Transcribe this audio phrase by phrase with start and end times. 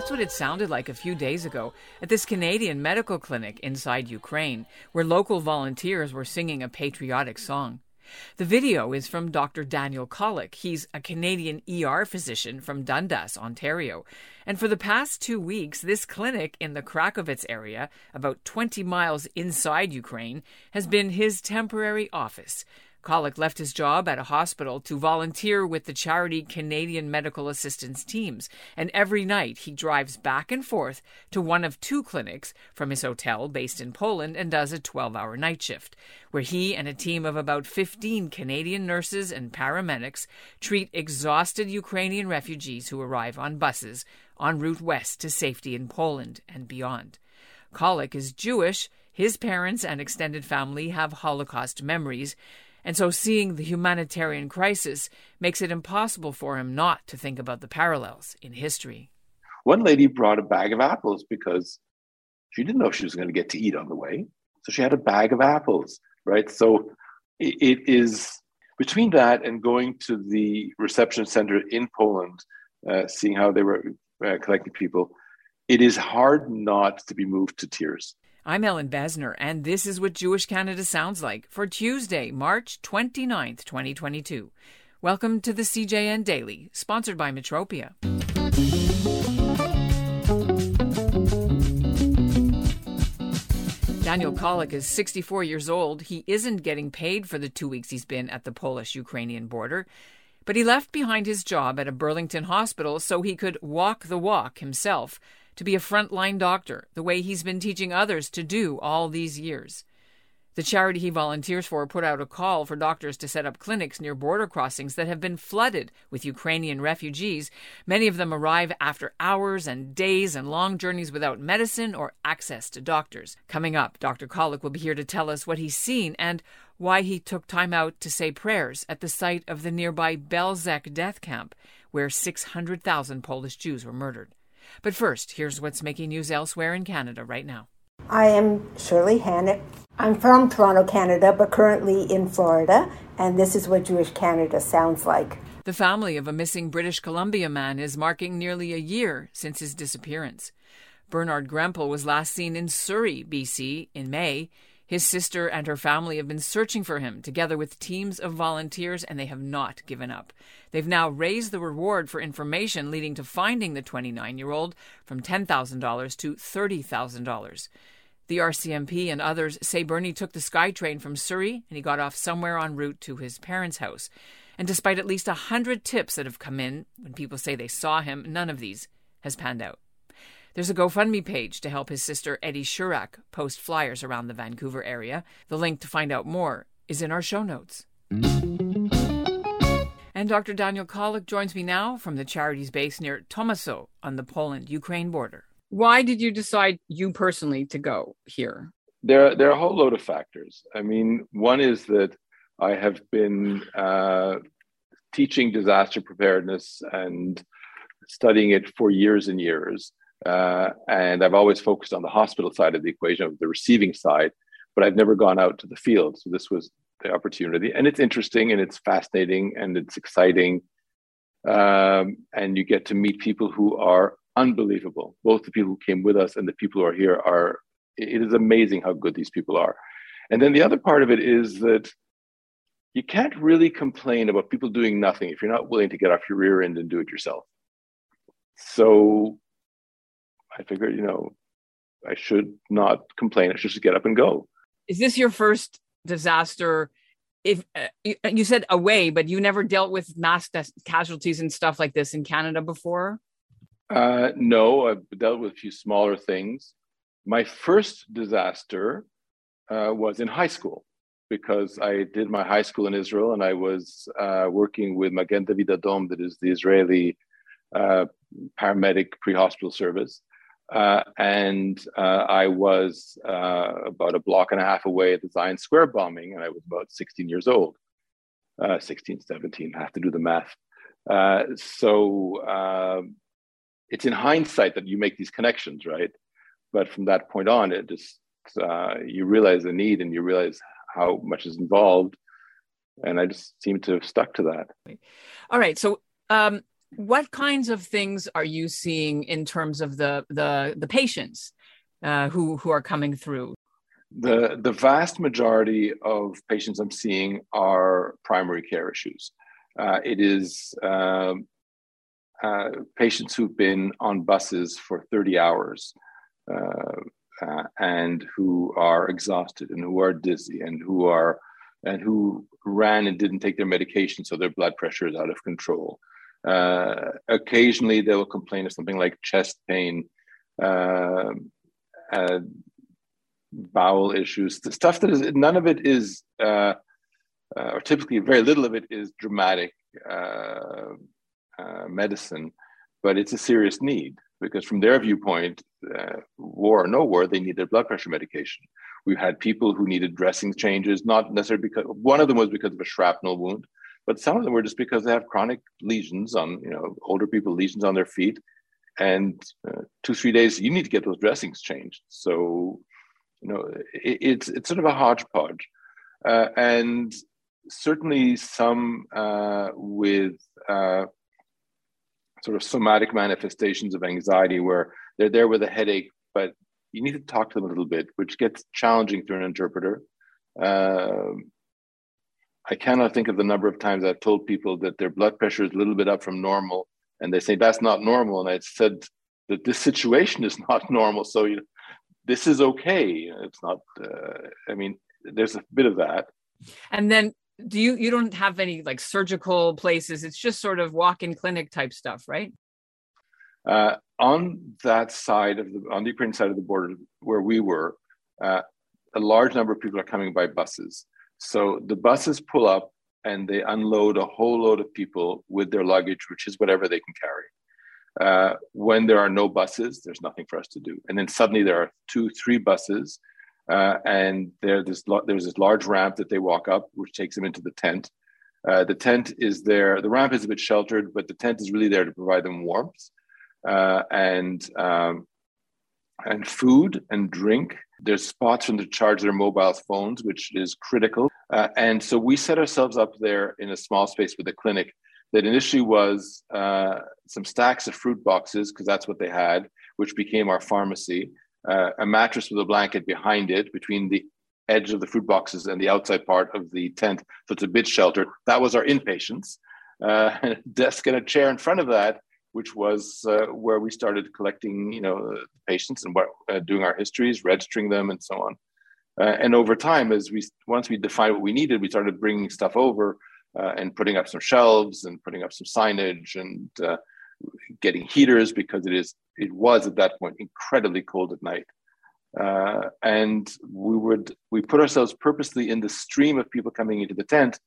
[0.00, 4.08] That's what it sounded like a few days ago at this Canadian medical clinic inside
[4.08, 7.80] Ukraine, where local volunteers were singing a patriotic song.
[8.36, 9.64] The video is from Dr.
[9.64, 10.54] Daniel Kollek.
[10.54, 14.04] He's a Canadian ER physician from Dundas, Ontario.
[14.46, 19.26] And for the past two weeks, this clinic in the Krakovets area, about 20 miles
[19.36, 22.64] inside Ukraine, has been his temporary office.
[23.02, 28.04] Kollek left his job at a hospital to volunteer with the charity Canadian Medical Assistance
[28.04, 31.00] Teams, and every night he drives back and forth
[31.30, 35.16] to one of two clinics from his hotel based in Poland and does a 12
[35.16, 35.96] hour night shift,
[36.30, 40.26] where he and a team of about 15 Canadian nurses and paramedics
[40.60, 44.04] treat exhausted Ukrainian refugees who arrive on buses
[44.40, 47.18] en route west to safety in Poland and beyond.
[47.74, 48.88] Kollek is Jewish.
[49.12, 52.36] His parents and extended family have Holocaust memories,
[52.84, 57.60] and so seeing the humanitarian crisis makes it impossible for him not to think about
[57.60, 59.10] the parallels in history.
[59.64, 61.78] One lady brought a bag of apples because
[62.50, 64.26] she didn't know she was going to get to eat on the way.
[64.64, 66.50] So she had a bag of apples, right?
[66.50, 66.92] So
[67.38, 68.40] it is
[68.78, 72.38] between that and going to the reception center in Poland,
[72.90, 73.82] uh, seeing how they were
[74.24, 75.10] uh, collecting people,
[75.68, 78.14] it is hard not to be moved to tears.
[78.44, 83.64] I'm Ellin Bessner, and this is what Jewish Canada sounds like for Tuesday, March 29th,
[83.64, 84.50] 2022.
[85.02, 87.92] Welcome to the CJN Daily, sponsored by Metropia.
[94.02, 96.00] Daniel Kollek is 64 years old.
[96.00, 99.86] He isn't getting paid for the two weeks he's been at the Polish Ukrainian border,
[100.46, 104.18] but he left behind his job at a Burlington hospital so he could walk the
[104.18, 105.20] walk himself
[105.60, 109.38] to be a frontline doctor, the way he's been teaching others to do all these
[109.38, 109.84] years.
[110.54, 114.00] The charity he volunteers for put out a call for doctors to set up clinics
[114.00, 117.50] near border crossings that have been flooded with Ukrainian refugees.
[117.86, 122.70] Many of them arrive after hours and days and long journeys without medicine or access
[122.70, 123.36] to doctors.
[123.46, 124.26] Coming up, Dr.
[124.26, 126.42] Kollek will be here to tell us what he's seen and
[126.78, 130.94] why he took time out to say prayers at the site of the nearby Belzec
[130.94, 131.54] death camp,
[131.90, 134.32] where 600,000 Polish Jews were murdered.
[134.82, 137.68] But first, here's what's making news elsewhere in Canada right now.
[138.08, 139.60] I am Shirley Hannick.
[139.98, 145.04] I'm from Toronto, Canada, but currently in Florida, and this is what Jewish Canada sounds
[145.04, 145.38] like.
[145.64, 149.74] The family of a missing British Columbia man is marking nearly a year since his
[149.74, 150.52] disappearance.
[151.10, 154.48] Bernard Grempel was last seen in Surrey, BC, in May.
[154.90, 159.04] His sister and her family have been searching for him together with teams of volunteers,
[159.04, 160.32] and they have not given up.
[160.72, 164.74] They've now raised the reward for information leading to finding the 29 year old
[165.04, 167.68] from $10,000 to $30,000.
[168.26, 172.16] The RCMP and others say Bernie took the SkyTrain from Surrey and he got off
[172.16, 174.10] somewhere en route to his parents' house.
[174.58, 177.68] And despite at least a hundred tips that have come in when people say they
[177.68, 178.88] saw him, none of these
[179.20, 179.78] has panned out.
[180.54, 184.82] There's a GoFundMe page to help his sister Eddie Shurak post flyers around the Vancouver
[184.82, 185.22] area.
[185.48, 187.86] The link to find out more is in our show notes.
[190.12, 190.52] And Dr.
[190.52, 195.12] Daniel Kollek joins me now from the charity's base near Tomaszow on the Poland Ukraine
[195.12, 195.44] border.
[195.68, 198.72] Why did you decide, you personally, to go here?
[199.04, 200.64] There, there are a whole load of factors.
[200.74, 202.16] I mean, one is that
[202.58, 204.38] I have been uh,
[205.14, 207.40] teaching disaster preparedness and
[208.08, 209.92] studying it for years and years.
[210.26, 213.94] Uh, and I've always focused on the hospital side of the equation, of the receiving
[213.94, 214.32] side,
[214.74, 216.18] but I've never gone out to the field.
[216.18, 216.70] So this was
[217.02, 220.62] the opportunity, and it's interesting and it's fascinating and it's exciting,
[221.48, 225.16] um, and you get to meet people who are unbelievable.
[225.24, 227.60] Both the people who came with us and the people who are here are.
[227.96, 229.76] It is amazing how good these people are,
[230.30, 231.90] and then the other part of it is that
[232.94, 236.28] you can't really complain about people doing nothing if you're not willing to get off
[236.28, 237.44] your rear end and do it yourself.
[238.56, 239.38] So
[240.60, 241.32] I figured, you know,
[242.06, 243.50] I should not complain.
[243.50, 244.46] I should just get up and go.
[244.88, 246.90] Is this your first disaster?
[247.44, 250.50] If uh, you, you said away, but you never dealt with mass
[250.84, 253.20] casualties and stuff like this in Canada before?
[253.88, 256.74] Uh, no, I've dealt with a few smaller things.
[257.26, 259.06] My first disaster
[259.70, 260.84] uh, was in high school
[261.30, 265.44] because I did my high school in Israel and I was uh, working with Magen
[265.44, 267.16] David Adom, that is the Israeli
[267.74, 268.06] uh,
[268.60, 270.22] paramedic pre-hospital service.
[270.72, 275.28] Uh, and uh, I was uh, about a block and a half away at the
[275.28, 277.76] Zion Square bombing, and I was about 16 years old,
[278.62, 280.54] uh, 16, 17, I have to do the math.
[281.08, 283.02] Uh, so uh,
[283.88, 286.10] it's in hindsight that you make these connections, right?
[286.72, 288.20] But from that point on, it just
[288.62, 290.60] uh, you realize the need and you realize
[290.94, 292.16] how much is involved,
[293.02, 294.98] and I just seem to have stuck to that.
[295.50, 296.00] All right, so.
[296.28, 296.62] Um,
[296.96, 301.52] what kinds of things are you seeing in terms of the the the patients
[302.02, 303.54] uh, who who are coming through?
[304.18, 309.32] The the vast majority of patients I'm seeing are primary care issues.
[309.78, 311.46] Uh, it is um,
[312.42, 315.94] uh, patients who've been on buses for 30 hours
[316.52, 317.00] uh,
[317.46, 321.38] uh, and who are exhausted and who are dizzy and who are
[321.84, 325.42] and who ran and didn't take their medication, so their blood pressure is out of
[325.44, 325.98] control.
[326.46, 330.08] Uh, occasionally, they will complain of something like chest pain,
[330.62, 331.30] uh,
[332.12, 332.40] uh,
[333.52, 336.74] bowel issues, the stuff that is none of it is, uh,
[337.56, 339.72] uh, or typically very little of it is dramatic
[341.88, 342.52] medicine,
[343.02, 345.60] but it's a serious need because from their viewpoint,
[346.38, 348.64] war or no war, they needed blood pressure medication.
[349.04, 352.72] We've had people who needed dressing changes, not necessarily because one of them was because
[352.72, 353.64] of a shrapnel wound
[354.10, 357.28] but some of them were just because they have chronic lesions on, you know, older
[357.28, 358.36] people lesions on their feet,
[358.98, 362.00] and uh, two three days you need to get those dressings changed.
[362.08, 362.80] So,
[363.40, 363.60] you know,
[364.08, 365.62] it, it's it's sort of a hodgepodge,
[366.30, 367.14] uh, and
[367.68, 371.04] certainly some uh, with uh,
[372.44, 376.50] sort of somatic manifestations of anxiety where they're there with a headache, but
[376.90, 380.02] you need to talk to them a little bit, which gets challenging through an interpreter.
[380.60, 381.52] Um,
[382.70, 385.64] I cannot think of the number of times I've told people that their blood pressure
[385.64, 386.86] is a little bit up from normal,
[387.20, 388.40] and they say that's not normal.
[388.40, 389.02] And I said
[389.48, 391.62] that this situation is not normal, so you
[392.26, 393.30] this is okay.
[393.42, 393.78] It's not.
[394.00, 396.26] Uh, I mean, there's a bit of that.
[396.92, 397.32] And then,
[397.66, 400.22] do you you don't have any like surgical places?
[400.22, 402.52] It's just sort of walk-in clinic type stuff, right?
[403.68, 407.58] Uh, on that side of the on the Ukrainian side of the border where we
[407.58, 407.96] were,
[408.44, 408.62] uh,
[409.16, 411.06] a large number of people are coming by buses.
[411.40, 412.92] So the buses pull up
[413.24, 417.00] and they unload a whole load of people with their luggage, which is whatever they
[417.00, 417.44] can carry.
[418.20, 420.98] Uh, when there are no buses, there's nothing for us to do.
[421.08, 423.18] And then suddenly there are two, three buses,
[423.70, 427.62] uh, and there, there's, this large ramp that they walk up, which takes them into
[427.62, 428.10] the tent.
[428.68, 430.02] Uh, the tent is there.
[430.02, 432.64] The ramp is a bit sheltered, but the tent is really there to provide them
[432.64, 433.10] warmth
[433.66, 435.26] uh, and um,
[436.26, 440.74] and food and drink there's spots for them to charge their mobile phones, which is
[440.74, 441.30] critical.
[441.52, 444.92] Uh, and so we set ourselves up there in a small space with a clinic
[445.32, 450.16] that initially was uh, some stacks of fruit boxes, because that's what they had, which
[450.16, 451.30] became our pharmacy,
[451.68, 454.24] uh, a mattress with a blanket behind it between the
[454.68, 457.22] edge of the fruit boxes and the outside part of the tent.
[457.46, 458.28] So it's a bit sheltered.
[458.46, 459.58] That was our inpatients.
[460.02, 462.20] Uh, desk and a chair in front of that
[462.52, 465.36] which was uh, where we started collecting, you know,
[465.66, 468.56] patients and what, uh, doing our histories, registering them, and so on.
[469.20, 472.48] Uh, and over time, as we once we defined what we needed, we started bringing
[472.48, 473.16] stuff over
[473.58, 476.96] uh, and putting up some shelves and putting up some signage and uh,
[477.80, 481.64] getting heaters because it is it was at that point incredibly cold at night.
[482.38, 487.14] Uh, and we would we put ourselves purposely in the stream of people coming into
[487.14, 487.58] the tent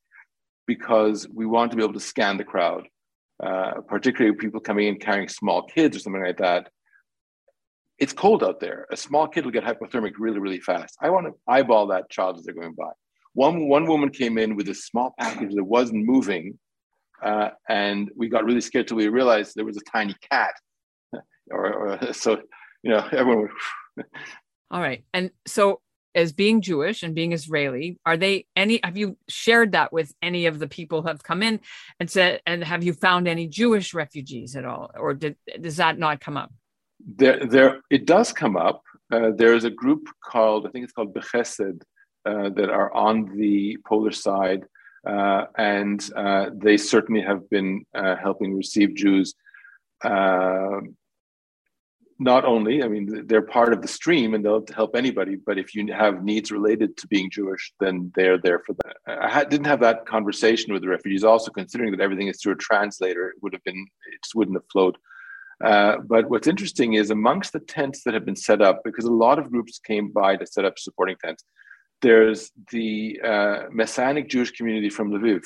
[0.66, 2.88] because we wanted to be able to scan the crowd
[3.44, 6.70] uh, particularly people coming in carrying small kids or something like that.
[8.00, 8.88] It's cold out there.
[8.92, 10.96] A small kid will get hypothermic really, really fast.
[11.02, 12.90] I want to eyeball that child as they're going by.
[13.34, 16.58] One, one woman came in with a small package that wasn't moving,
[17.24, 20.54] uh, and we got really scared till we realized there was a tiny cat.
[21.52, 22.42] or, or so,
[22.82, 23.50] you know, everyone.
[24.72, 25.82] All right, and so
[26.16, 28.80] as being Jewish and being Israeli, are they any?
[28.84, 31.60] Have you shared that with any of the people who have come in
[32.00, 32.42] and said?
[32.46, 36.38] And have you found any Jewish refugees at all, or did, does that not come
[36.38, 36.52] up?
[37.06, 38.82] There, there, it does come up.
[39.12, 41.82] Uh, there is a group called, I think it's called Bechesed,
[42.26, 44.64] uh, that are on the Polish side,
[45.06, 49.36] uh, and uh, they certainly have been uh, helping receive Jews
[50.04, 50.80] uh,
[52.24, 55.76] not only, I mean, they're part of the stream and they'll help anybody, but if
[55.76, 58.96] you have needs related to being Jewish, then they're there for that.
[59.08, 62.58] I didn't have that conversation with the refugees, also considering that everything is through a
[62.58, 64.98] translator, it would have been, it just wouldn't have flowed.
[65.64, 69.12] Uh, but what's interesting is amongst the tents that have been set up, because a
[69.12, 71.44] lot of groups came by to set up supporting tents,
[72.02, 75.42] there's the uh, Messianic Jewish community from Lviv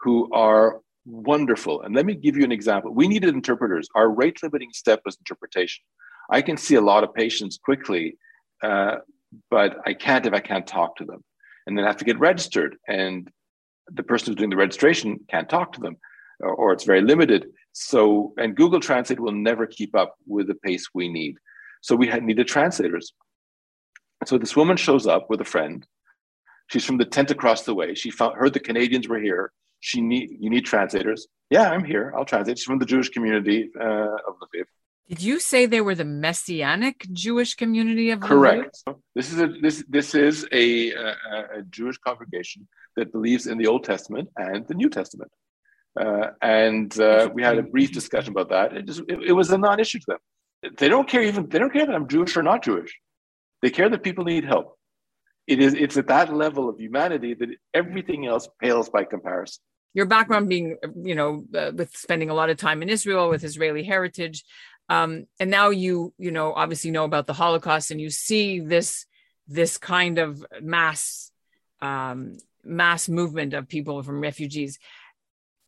[0.00, 1.82] who are wonderful.
[1.82, 2.92] And let me give you an example.
[2.92, 3.88] We needed interpreters.
[3.94, 5.82] Our rate limiting step was interpretation.
[6.30, 8.18] I can see a lot of patients quickly,
[8.62, 8.96] uh,
[9.50, 11.24] but I can't if I can't talk to them.
[11.66, 12.76] And then I have to get registered.
[12.86, 13.30] And
[13.88, 15.96] the person who's doing the registration can't talk to them.
[16.40, 17.46] or, or it's very limited.
[17.72, 21.36] So, and Google Translate will never keep up with the pace we need.
[21.82, 23.12] So we had needed translators.
[24.26, 25.86] So this woman shows up with a friend.
[26.68, 27.94] She's from the tent across the way.
[27.94, 29.52] She found, heard the Canadians were here.
[29.80, 31.26] She need you need translators.
[31.50, 32.12] Yeah, I'm here.
[32.16, 32.58] I'll translate.
[32.58, 34.64] She's from the Jewish community uh, of Lviv.
[35.08, 38.82] Did you say they were the Messianic Jewish community of Correct.
[38.86, 38.98] Lviv?
[39.14, 41.14] This is a this this is a, a,
[41.58, 45.30] a, Jewish congregation that believes in the Old Testament and the New Testament.
[45.98, 48.76] Uh, and uh, we had a brief discussion about that.
[48.76, 50.74] It just it, it was a non-issue to them.
[50.76, 52.94] They don't care even they don't care that I'm Jewish or not Jewish.
[53.62, 54.77] They care that people need help.
[55.48, 59.62] It is it's at that level of humanity that everything else pales by comparison.
[59.94, 63.42] Your background being, you know, uh, with spending a lot of time in Israel with
[63.42, 64.44] Israeli heritage,
[64.90, 69.06] um, and now you, you know, obviously know about the Holocaust, and you see this
[69.46, 71.32] this kind of mass
[71.80, 74.78] um, mass movement of people from refugees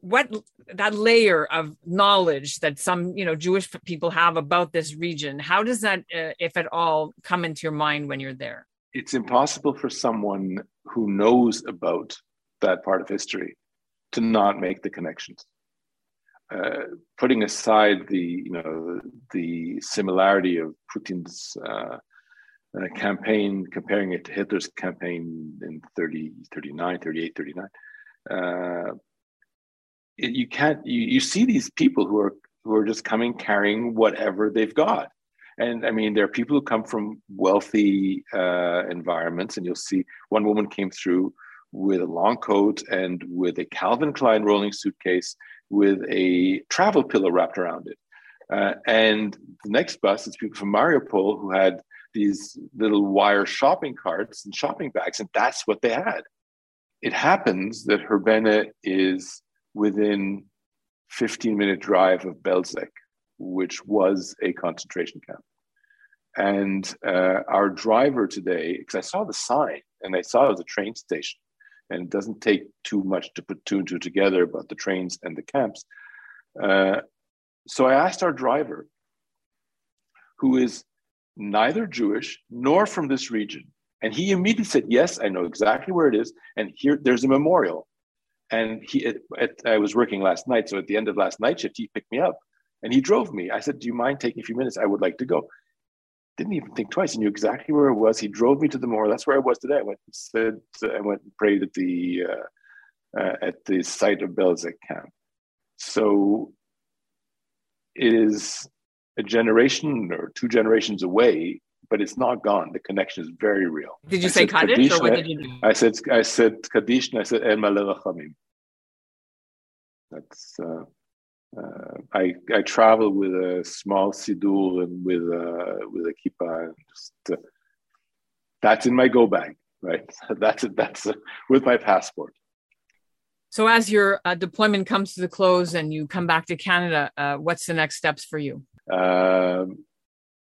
[0.03, 0.35] what
[0.75, 5.63] that layer of knowledge that some you know jewish people have about this region how
[5.63, 9.75] does that uh, if at all come into your mind when you're there it's impossible
[9.75, 12.17] for someone who knows about
[12.61, 13.57] that part of history
[14.13, 15.45] to not make the connections.
[16.53, 19.01] Uh, putting aside the you know
[19.33, 21.97] the similarity of putin's uh,
[22.77, 27.69] uh campaign comparing it to hitler's campaign in 30 39 38 39
[28.31, 28.93] uh,
[30.17, 34.51] you can't you, you see these people who are who are just coming carrying whatever
[34.51, 35.13] they've got
[35.61, 40.05] and i mean there are people who come from wealthy uh, environments and you'll see
[40.31, 41.33] one woman came through
[41.73, 45.37] with a long coat and with a calvin klein rolling suitcase
[45.69, 47.99] with a travel pillow wrapped around it.
[48.53, 51.81] Uh, and the next bus is people from mariupol who had
[52.13, 56.23] these little wire shopping carts and shopping bags and that's what they had.
[57.03, 59.41] It happens that Hrebenne is
[59.75, 60.45] within
[61.11, 62.89] 15 minute drive of Belzec,
[63.41, 65.41] which was a concentration camp.
[66.37, 70.61] And uh, our driver today, because I saw the sign and I saw it was
[70.61, 71.41] a train station,
[71.89, 75.19] and it doesn't take too much to put two and two together about the trains
[75.23, 75.85] and the camps.
[76.63, 77.01] Uh,
[77.67, 78.87] so I asked our driver,
[80.39, 80.85] who is
[81.37, 83.65] neither Jewish nor from this region,
[84.03, 87.29] and he immediately said, "Yes, I know exactly where it is, and here there's a
[87.29, 87.87] memorial."
[88.53, 89.23] And he, it,
[89.65, 92.11] I was working last night, so at the end of last night shift, he picked
[92.11, 92.39] me up
[92.83, 93.51] and he drove me.
[93.51, 94.77] I said, "Do you mind taking a few minutes?
[94.77, 95.49] I would like to go."
[96.37, 97.13] Didn't even think twice.
[97.13, 98.19] He knew exactly where it was.
[98.19, 99.11] He drove me to the memorial.
[99.11, 99.79] That's where I was today.
[99.79, 104.23] I went and said, I went and prayed at the uh, uh, at the site
[104.23, 105.11] of Belzec camp.
[105.77, 106.53] So
[107.95, 108.67] it is
[109.19, 111.61] a generation or two generations away
[111.91, 112.71] but it's not gone.
[112.73, 113.99] The connection is very real.
[114.09, 115.51] Did you I say Kaddish, or what did you do?
[115.63, 118.35] I said I said Kaddish and I said El Malei Rachamim.
[120.11, 120.85] That's uh,
[121.57, 126.75] uh, I I travel with a small siddur and with a with a kippah and
[126.89, 127.37] just uh,
[128.63, 130.09] that's in my go bag, right?
[130.39, 130.65] that's.
[130.75, 131.15] That's uh,
[131.49, 132.35] with my passport.
[133.51, 137.11] So as your uh, deployment comes to the close and you come back to Canada,
[137.17, 138.63] uh, what's the next steps for you?
[138.93, 139.85] Um,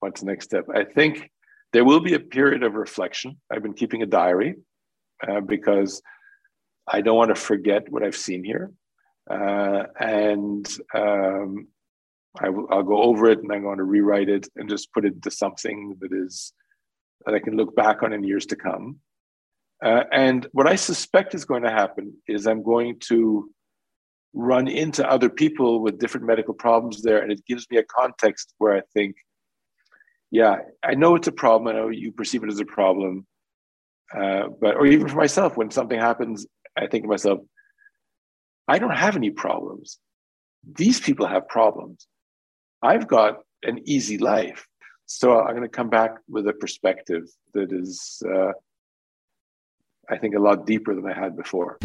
[0.01, 0.65] what's the next step?
[0.73, 1.31] I think
[1.71, 3.37] there will be a period of reflection.
[3.49, 4.55] I've been keeping a diary
[5.25, 6.01] uh, because
[6.85, 8.71] I don't want to forget what I've seen here.
[9.29, 11.67] Uh, and um,
[12.39, 15.05] I will, I'll go over it and I'm going to rewrite it and just put
[15.05, 16.53] it into something that is
[17.25, 18.97] that I can look back on in years to come.
[19.83, 23.49] Uh, and what I suspect is going to happen is I'm going to
[24.33, 28.53] run into other people with different medical problems there, and it gives me a context
[28.57, 29.15] where I think
[30.31, 31.67] yeah, I know it's a problem.
[31.67, 33.25] I know you perceive it as a problem.
[34.15, 36.45] Uh, but, or even for myself, when something happens,
[36.77, 37.39] I think to myself,
[38.69, 39.97] I don't have any problems.
[40.63, 42.05] These people have problems.
[42.83, 44.67] I've got an easy life.
[45.07, 47.23] So I'm going to come back with a perspective
[47.55, 48.51] that is, uh,
[50.07, 51.79] I think, a lot deeper than I had before.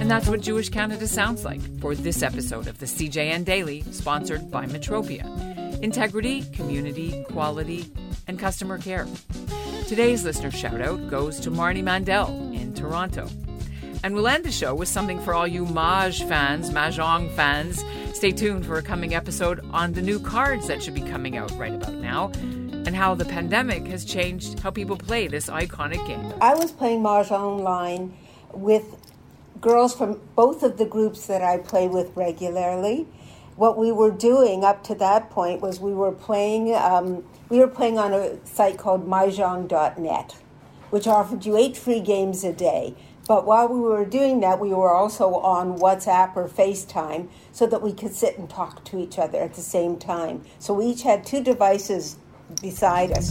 [0.00, 4.50] And that's what Jewish Canada sounds like for this episode of the CJN Daily, sponsored
[4.50, 5.26] by Metropia
[5.80, 7.84] integrity, community, quality,
[8.26, 9.06] and customer care.
[9.86, 13.28] Today's listener shout out goes to Marnie Mandel in Toronto.
[14.02, 17.84] And we'll end the show with something for all you Maj fans, Mahjong fans.
[18.14, 21.50] Stay tuned for a coming episode on the new cards that should be coming out
[21.58, 26.32] right about now and how the pandemic has changed how people play this iconic game.
[26.40, 28.16] I was playing Mahjong online
[28.52, 28.96] with
[29.60, 33.06] girls from both of the groups that I play with regularly
[33.58, 37.66] what we were doing up to that point was we were playing um, we were
[37.66, 40.36] playing on a site called myjong.net
[40.90, 42.94] which offered you eight free games a day
[43.28, 47.82] But while we were doing that, we were also on WhatsApp or FaceTime so that
[47.82, 50.42] we could sit and talk to each other at the same time.
[50.58, 52.16] So we each had two devices
[52.62, 53.30] beside us.